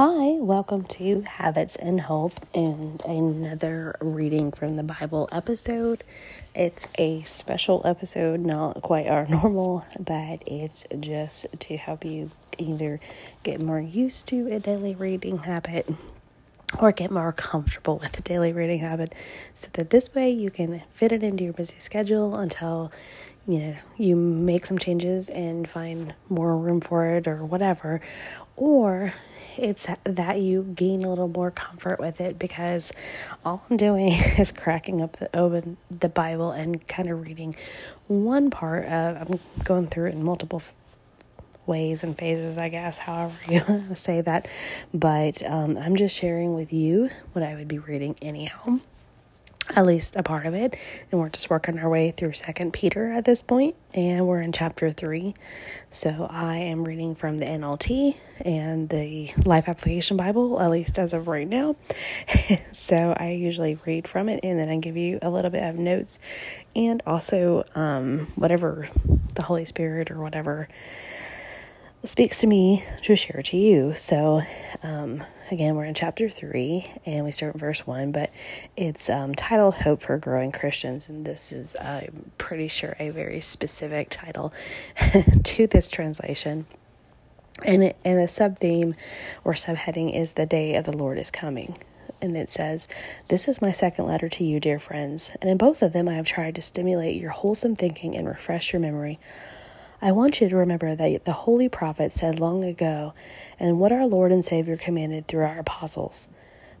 [0.00, 6.04] Hi, welcome to Habits and Hope and another reading from the Bible episode.
[6.54, 13.00] It's a special episode, not quite our normal, but it's just to help you either
[13.42, 15.92] get more used to a daily reading habit
[16.78, 19.12] or get more comfortable with the daily reading habit
[19.52, 22.92] so that this way you can fit it into your busy schedule until
[23.48, 28.00] you know you make some changes and find more room for it or whatever
[28.56, 29.14] or
[29.56, 32.92] it's that you gain a little more comfort with it because
[33.44, 37.56] all I'm doing is cracking up the open the Bible and kind of reading
[38.06, 40.62] one part of I'm going through it in multiple
[41.66, 43.60] ways and phases, I guess, however you
[43.94, 44.48] say that.
[44.94, 48.80] But um, I'm just sharing with you what I would be reading anyhow
[49.76, 50.76] at least a part of it.
[51.10, 54.52] And we're just working our way through second peter at this point and we're in
[54.52, 55.34] chapter 3
[55.90, 61.14] so i am reading from the nlt and the life application bible at least as
[61.14, 61.74] of right now.
[62.72, 65.76] So i usually read from it and then i give you a little bit of
[65.76, 66.18] notes
[66.76, 68.88] and also um, whatever
[69.34, 70.68] the holy spirit or whatever
[72.04, 74.42] speaks to me to share to you so
[74.82, 78.30] um, Again, we're in chapter 3 and we start in verse 1, but
[78.76, 81.08] it's um, titled Hope for Growing Christians.
[81.08, 84.52] And this is, I'm pretty sure, a very specific title
[85.44, 86.66] to this translation.
[87.64, 88.94] And, it, and the sub theme
[89.42, 91.78] or subheading is The Day of the Lord is Coming.
[92.20, 92.86] And it says,
[93.28, 95.32] This is my second letter to you, dear friends.
[95.40, 98.74] And in both of them, I have tried to stimulate your wholesome thinking and refresh
[98.74, 99.18] your memory
[100.00, 103.14] I want you to remember that the holy prophet said long ago,
[103.58, 106.28] and what our Lord and Savior commanded through our apostles.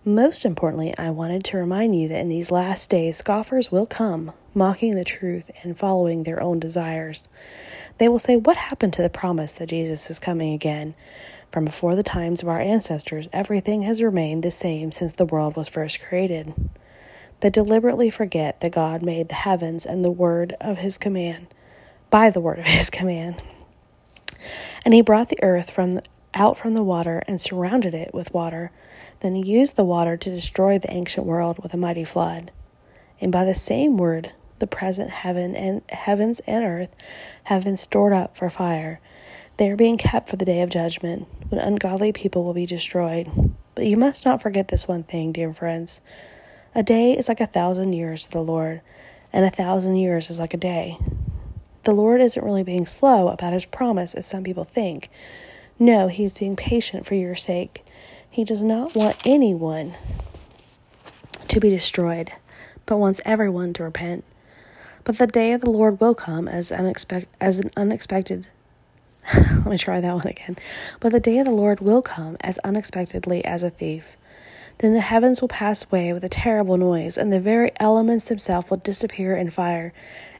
[0.04, 4.34] Most importantly, I wanted to remind you that in these last days, scoffers will come,
[4.54, 7.26] mocking the truth and following their own desires.
[7.98, 10.94] They will say, What happened to the promise that Jesus is coming again?
[11.50, 15.56] From before the times of our ancestors, everything has remained the same since the world
[15.56, 16.54] was first created.
[17.40, 21.48] They deliberately forget that God made the heavens and the word of his command
[22.10, 23.42] by the word of his command.
[24.84, 26.00] And he brought the earth from
[26.34, 28.70] out from the water and surrounded it with water.
[29.20, 32.52] Then he used the water to destroy the ancient world with a mighty flood.
[33.20, 36.94] And by the same word, the present heaven and heavens and earth
[37.44, 39.00] have been stored up for fire.
[39.56, 43.28] They are being kept for the day of judgment, when ungodly people will be destroyed.
[43.74, 46.00] But you must not forget this one thing, dear friends.
[46.74, 48.82] A day is like a thousand years to the Lord,
[49.32, 50.98] and a thousand years is like a day
[51.88, 55.08] the Lord isn't really being slow about his promise, as some people think.
[55.78, 57.82] No, he is being patient for your sake.
[58.28, 59.94] He does not want anyone
[61.48, 62.30] to be destroyed,
[62.84, 64.24] but wants everyone to repent.
[65.04, 68.48] But the day of the Lord will come as unexpected as an unexpected
[69.34, 70.58] let me try that one again.
[71.00, 74.14] But the day of the Lord will come as unexpectedly as a thief.
[74.78, 78.70] Then the heavens will pass away with a terrible noise, and the very elements themselves
[78.70, 79.92] will disappear in fire,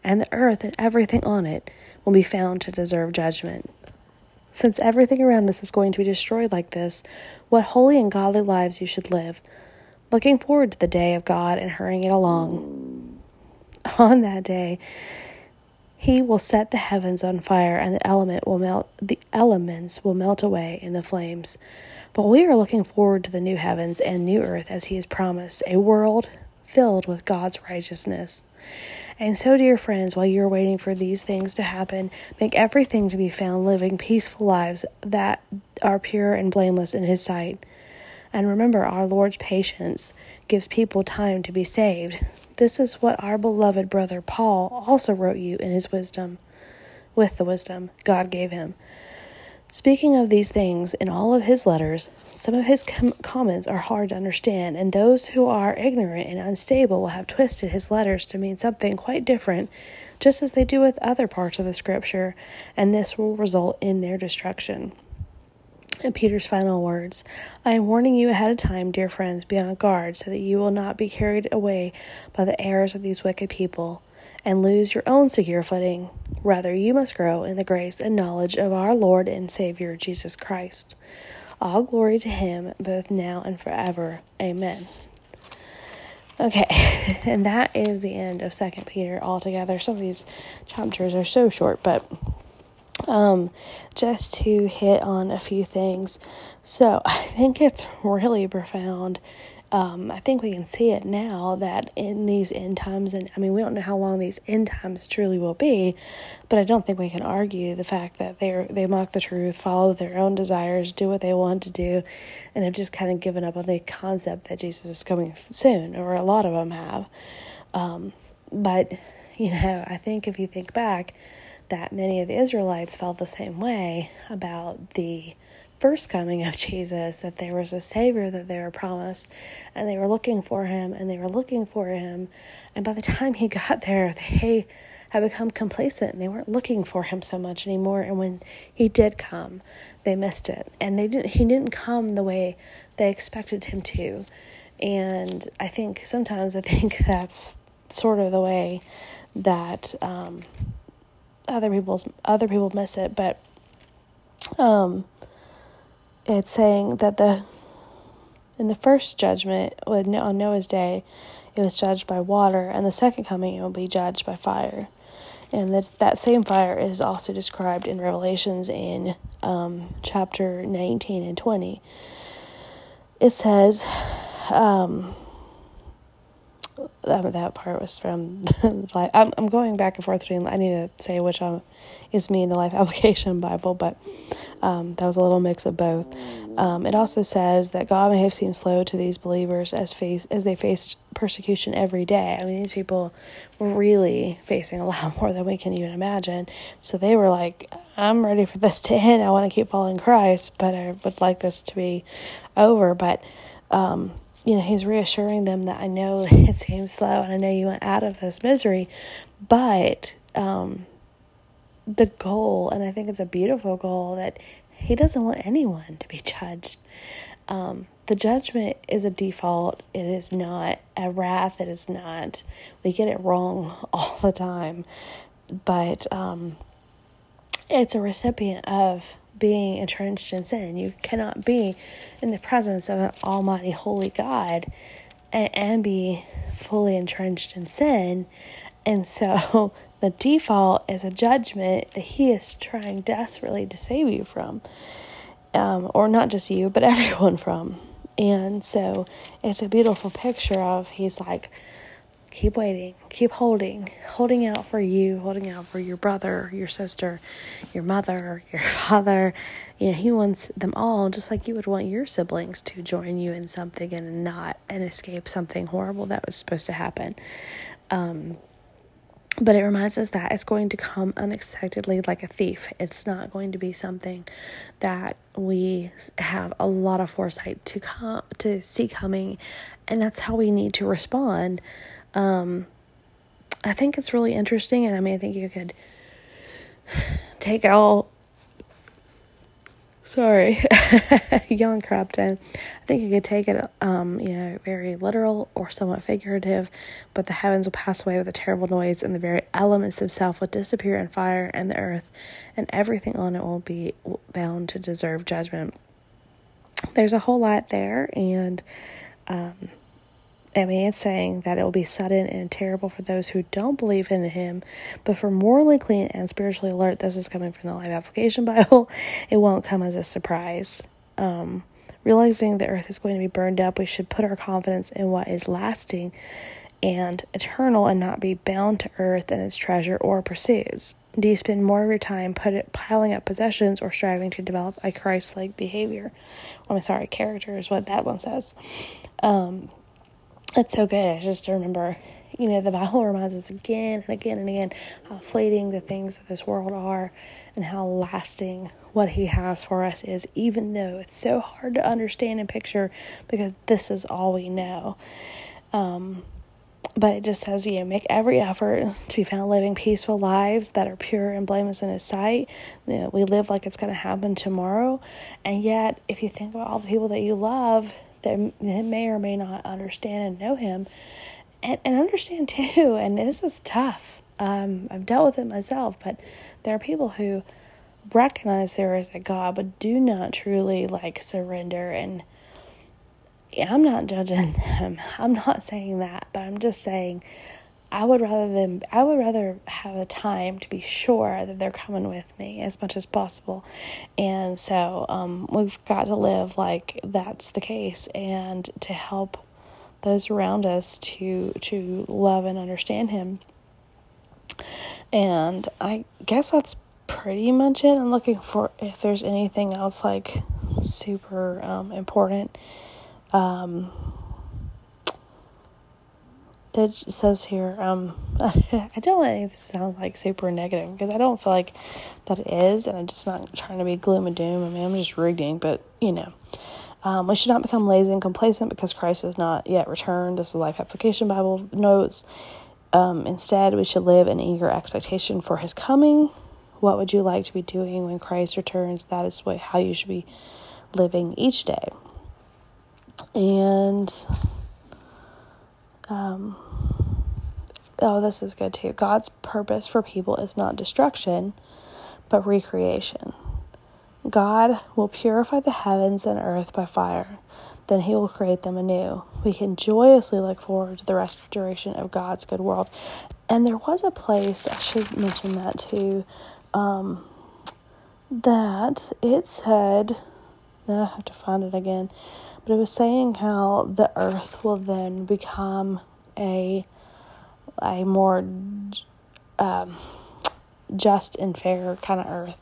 [0.04, 1.70] and the earth and everything on it
[2.04, 3.68] will be found to deserve judgment.
[4.52, 7.02] Since everything around us is going to be destroyed like this,
[7.48, 9.40] what holy and godly lives you should live,
[10.10, 13.18] looking forward to the day of God and hurrying it along.
[13.98, 14.78] On that day,
[16.00, 18.88] he will set the heavens on fire, and the element will melt.
[19.02, 21.58] The elements will melt away in the flames.
[22.12, 25.06] But we are looking forward to the new heavens and new earth as He has
[25.06, 26.28] promised, a world
[26.64, 28.44] filled with God's righteousness.
[29.18, 33.08] And so, dear friends, while you are waiting for these things to happen, make everything
[33.08, 35.42] to be found living peaceful lives that
[35.82, 37.66] are pure and blameless in His sight.
[38.32, 40.14] And remember, our Lord's patience
[40.46, 42.24] gives people time to be saved.
[42.58, 46.38] This is what our beloved brother Paul also wrote you in his wisdom,
[47.14, 48.74] with the wisdom God gave him.
[49.68, 53.78] Speaking of these things in all of his letters, some of his com- comments are
[53.78, 58.26] hard to understand, and those who are ignorant and unstable will have twisted his letters
[58.26, 59.70] to mean something quite different,
[60.18, 62.34] just as they do with other parts of the scripture,
[62.76, 64.90] and this will result in their destruction.
[66.02, 67.24] And Peter's final words
[67.64, 70.58] I am warning you ahead of time, dear friends, be on guard, so that you
[70.58, 71.92] will not be carried away
[72.32, 74.02] by the errors of these wicked people
[74.44, 76.10] and lose your own secure footing.
[76.44, 80.36] Rather, you must grow in the grace and knowledge of our Lord and Savior Jesus
[80.36, 80.94] Christ.
[81.60, 84.20] All glory to him both now and forever.
[84.40, 84.86] Amen.
[86.40, 86.64] Okay,
[87.24, 89.80] and that is the end of Second Peter altogether.
[89.80, 90.24] Some of these
[90.66, 92.08] chapters are so short, but
[93.06, 93.50] um,
[93.94, 96.18] just to hit on a few things.
[96.62, 99.20] So I think it's really profound
[99.70, 103.40] um, I think we can see it now that in these end times, and I
[103.40, 105.94] mean, we don't know how long these end times truly will be,
[106.48, 109.60] but I don't think we can argue the fact that they they mock the truth,
[109.60, 112.02] follow their own desires, do what they want to do,
[112.54, 115.96] and have just kind of given up on the concept that Jesus is coming soon,
[115.96, 117.06] or a lot of them have.
[117.74, 118.14] Um,
[118.50, 118.92] but
[119.36, 121.12] you know, I think if you think back,
[121.68, 125.34] that many of the Israelites felt the same way about the
[125.80, 129.28] first coming of Jesus, that there was a Savior that they were promised,
[129.74, 132.28] and they were looking for him, and they were looking for him.
[132.74, 134.66] And by the time he got there, they
[135.10, 138.02] had become complacent and they weren't looking for him so much anymore.
[138.02, 138.40] And when
[138.72, 139.62] he did come,
[140.04, 140.70] they missed it.
[140.80, 142.56] And they didn't he didn't come the way
[142.96, 144.24] they expected him to.
[144.80, 147.56] And I think sometimes I think that's
[147.88, 148.82] sort of the way
[149.34, 150.42] that um,
[151.48, 153.40] other people's other people miss it, but
[154.58, 155.04] um,
[156.26, 157.42] it's saying that the
[158.58, 161.04] in the first judgment on Noah's day,
[161.56, 164.88] it was judged by water, and the second coming it will be judged by fire.
[165.50, 171.36] And that that same fire is also described in Revelations in um, chapter nineteen and
[171.36, 171.80] twenty.
[173.20, 173.84] It says.
[174.50, 175.14] Um,
[177.04, 178.42] that, that part was from
[178.94, 181.62] like I'm I'm going back and forth between I need to say which one
[182.12, 183.96] is me in the Life Application Bible, but
[184.62, 186.06] um, that was a little mix of both.
[186.58, 190.26] Um, it also says that God may have seemed slow to these believers as face
[190.30, 192.36] as they faced persecution every day.
[192.40, 193.14] I mean, these people
[193.58, 196.48] were really facing a lot more than we can even imagine.
[196.80, 199.22] So they were like, "I'm ready for this to end.
[199.22, 202.04] I want to keep following Christ, but I would like this to be
[202.56, 203.22] over." But
[203.70, 204.12] um,
[204.44, 207.66] you know, he's reassuring them that I know it seems slow and I know you
[207.66, 208.88] went out of this misery,
[209.46, 210.86] but um,
[211.86, 214.38] the goal, and I think it's a beautiful goal, that
[214.70, 216.78] he doesn't want anyone to be judged.
[217.48, 219.82] Um, the judgment is a default.
[219.92, 221.60] It is not a wrath.
[221.60, 222.42] It is not.
[222.82, 224.84] We get it wrong all the time,
[225.64, 226.56] but um,
[227.68, 229.04] it's a recipient of
[229.38, 230.76] being entrenched in sin.
[230.76, 231.76] You cannot be
[232.22, 234.66] in the presence of an almighty holy God
[235.32, 236.24] and, and be
[236.54, 238.26] fully entrenched in sin.
[238.84, 244.24] And so the default is a judgment that he is trying desperately to save you
[244.24, 244.60] from.
[245.54, 247.80] Um, or not just you, but everyone from.
[248.16, 249.06] And so
[249.44, 251.50] it's a beautiful picture of he's like,
[252.38, 257.20] keep waiting, keep holding, holding out for you, holding out for your brother, your sister,
[257.74, 259.34] your mother, your father.
[259.76, 263.18] You know, he wants them all, just like you would want your siblings to join
[263.18, 267.16] you in something and not and escape something horrible that was supposed to happen.
[267.90, 268.38] Um,
[269.40, 272.72] but it reminds us that it's going to come unexpectedly like a thief.
[272.78, 274.28] It's not going to be something
[274.78, 279.38] that we have a lot of foresight to come to see coming,
[279.88, 281.60] and that's how we need to respond
[282.14, 282.66] um,
[283.64, 285.72] I think it's really interesting, and I mean, I think you could
[287.38, 288.08] take all.
[290.04, 290.52] Sorry,
[291.50, 292.38] young Crapton.
[292.38, 296.70] I think you could take it, um, you know, very literal or somewhat figurative.
[297.12, 300.40] But the heavens will pass away with a terrible noise, and the very elements themselves
[300.40, 302.10] will disappear in fire, and the earth
[302.56, 303.92] and everything on it will be
[304.32, 305.74] bound to deserve judgment.
[306.94, 308.62] There's a whole lot there, and
[309.26, 309.68] um,
[310.66, 314.10] Mean, it's saying that it will be sudden and terrible for those who don't believe
[314.10, 314.62] in Him,
[315.04, 318.90] but for morally clean and spiritually alert, this is coming from the Life Application Bible,
[319.30, 320.82] it won't come as a surprise.
[321.16, 321.64] Um,
[322.04, 325.10] realizing the earth is going to be burned up, we should put our confidence in
[325.10, 326.12] what is lasting
[326.82, 330.94] and eternal and not be bound to earth and its treasure or pursuits.
[331.18, 334.42] Do you spend more of your time put it, piling up possessions or striving to
[334.42, 336.12] develop a Christ like behavior?
[336.70, 338.54] I'm sorry, character is what that one says.
[339.22, 339.70] Um,
[340.56, 341.06] it's so good.
[341.06, 341.96] I just remember,
[342.38, 344.72] you know, the Bible reminds us again and again and again
[345.08, 347.12] how fleeting the things of this world are
[347.54, 351.86] and how lasting what He has for us is, even though it's so hard to
[351.86, 352.90] understand and picture
[353.28, 354.96] because this is all we know.
[355.72, 356.24] Um,
[356.96, 360.70] but it just says, you know, make every effort to be found living peaceful lives
[360.70, 362.48] that are pure and blameless in His sight.
[362.86, 365.00] You know, we live like it's going to happen tomorrow.
[365.44, 369.18] And yet, if you think about all the people that you love, that may or
[369.18, 370.86] may not understand and know him
[371.62, 374.22] and, and understand too and this is tough.
[374.40, 376.20] Um, i've dealt with it myself but
[376.62, 377.42] there are people who
[378.12, 382.22] recognize there is a god but do not truly like surrender and
[383.68, 385.00] i'm not judging them.
[385.18, 387.24] I'm not saying that but i'm just saying
[387.90, 391.70] I would rather than I would rather have a time to be sure that they're
[391.70, 393.64] coming with me as much as possible,
[394.16, 399.38] and so um, we've got to live like that's the case, and to help
[400.02, 403.40] those around us to to love and understand him.
[405.12, 406.76] And I guess that's
[407.06, 407.96] pretty much it.
[407.96, 410.42] I'm looking for if there's anything else like
[410.82, 412.56] super um, important.
[413.32, 413.90] Um,
[416.78, 421.18] it says here, um, I don't want it to sound like super negative because I
[421.18, 421.74] don't feel like
[422.26, 424.64] that is, and I'm just not trying to be gloom and doom.
[424.64, 426.32] I mean, I'm just reading, but you know,
[427.04, 430.38] um, we should not become lazy and complacent because Christ has not yet returned.
[430.38, 432.24] This is Life Application Bible notes.
[432.92, 436.30] Um, instead, we should live in eager expectation for His coming.
[436.80, 439.04] What would you like to be doing when Christ returns?
[439.04, 440.26] That is what how you should be
[440.94, 441.88] living each day.
[443.34, 444.12] And
[446.08, 446.56] um,
[448.00, 448.92] oh, this is good too.
[448.92, 451.52] God's purpose for people is not destruction,
[452.28, 453.32] but recreation.
[454.28, 457.38] God will purify the heavens and earth by fire.
[457.86, 459.22] Then he will create them anew.
[459.44, 462.90] We can joyously look forward to the restoration of God's good world.
[463.48, 466.24] And there was a place, I should mention that too,
[466.74, 467.24] um,
[468.30, 470.18] that it said,
[470.88, 472.10] now I have to find it again,
[472.64, 476.00] but it was saying how the earth will then become
[476.38, 476.86] a
[477.80, 478.38] a more
[479.58, 479.96] um,
[480.96, 482.60] just and fair kind of earth.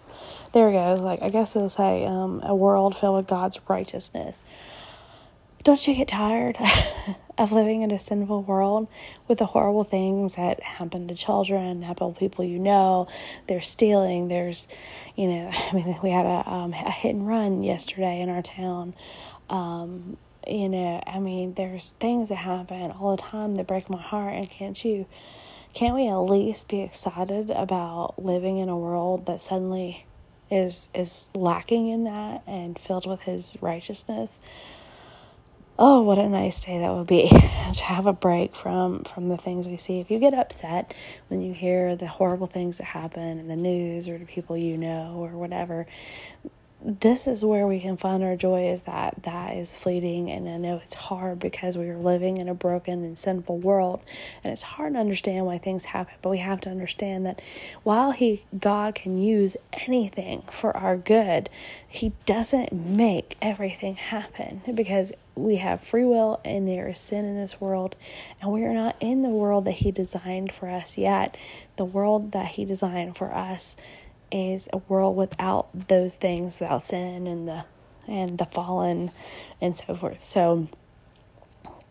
[0.52, 0.94] There we go.
[0.94, 4.44] Like I guess it'll say um, a world filled with God's righteousness.
[5.66, 6.56] Don't you get tired
[7.38, 8.86] of living in a sinful world
[9.26, 13.08] with the horrible things that happen to children, happen to people you know?
[13.48, 14.28] There's stealing.
[14.28, 14.68] There's,
[15.16, 18.42] you know, I mean, we had a, um, a hit and run yesterday in our
[18.42, 18.94] town.
[19.50, 24.00] Um, you know, I mean, there's things that happen all the time that break my
[24.00, 25.06] heart, and can't you?
[25.74, 30.06] Can't we at least be excited about living in a world that suddenly
[30.48, 34.38] is is lacking in that and filled with His righteousness?
[35.78, 37.28] Oh what a nice day that would be
[37.74, 40.00] to have a break from from the things we see.
[40.00, 40.94] If you get upset
[41.28, 44.76] when you hear the horrible things that happen in the news or to people you
[44.76, 45.86] know or whatever
[46.84, 50.56] this is where we can find our joy is that that is fleeting and i
[50.56, 54.00] know it's hard because we are living in a broken and sinful world
[54.44, 57.40] and it's hard to understand why things happen but we have to understand that
[57.82, 61.48] while he god can use anything for our good
[61.88, 67.36] he doesn't make everything happen because we have free will and there is sin in
[67.36, 67.94] this world
[68.40, 71.36] and we are not in the world that he designed for us yet.
[71.76, 73.76] The world that he designed for us
[74.30, 77.64] is a world without those things, without sin and the
[78.08, 79.10] and the fallen
[79.60, 80.22] and so forth.
[80.22, 80.68] So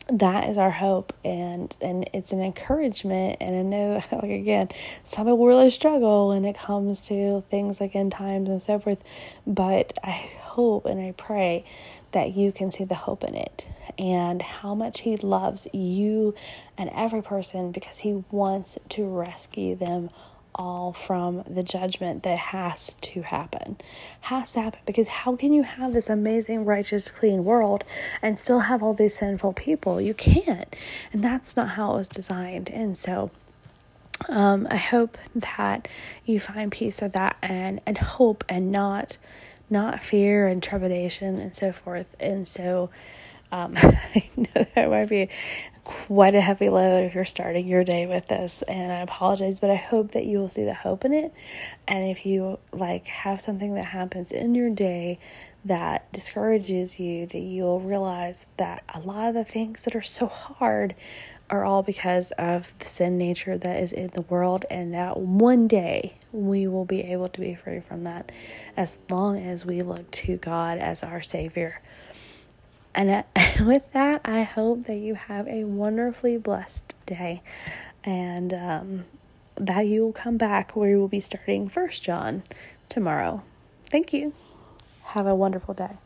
[0.07, 4.69] that is our hope and and it's an encouragement and I know like again
[5.03, 9.03] some people really struggle when it comes to things like end times and so forth
[9.47, 11.65] but I hope and I pray
[12.11, 16.35] that you can see the hope in it and how much he loves you
[16.77, 20.11] and every person because he wants to rescue them
[20.55, 23.77] all from the judgment that has to happen.
[24.21, 27.83] Has to happen because how can you have this amazing, righteous, clean world
[28.21, 30.01] and still have all these sinful people?
[30.01, 30.75] You can't.
[31.13, 32.69] And that's not how it was designed.
[32.69, 33.31] And so
[34.29, 35.87] um, I hope that
[36.25, 39.17] you find peace with that and, and hope and not
[39.67, 42.15] not fear and trepidation and so forth.
[42.19, 42.89] And so
[43.51, 45.29] um, I know that might be
[45.83, 49.69] quite a heavy load if you're starting your day with this, and I apologize, but
[49.69, 51.33] I hope that you will see the hope in it.
[51.87, 55.19] And if you like have something that happens in your day
[55.63, 60.27] that discourages you, that you'll realize that a lot of the things that are so
[60.27, 60.95] hard
[61.49, 65.67] are all because of the sin nature that is in the world, and that one
[65.67, 68.31] day we will be able to be free from that
[68.75, 71.81] as long as we look to God as our Savior.
[72.95, 73.25] And
[73.67, 77.43] with that, I hope that you have a wonderfully blessed day
[78.03, 79.05] and um,
[79.55, 82.43] that you will come back where we will be starting First John
[82.89, 83.43] tomorrow.
[83.83, 84.33] Thank you.
[85.03, 85.97] Have a wonderful day.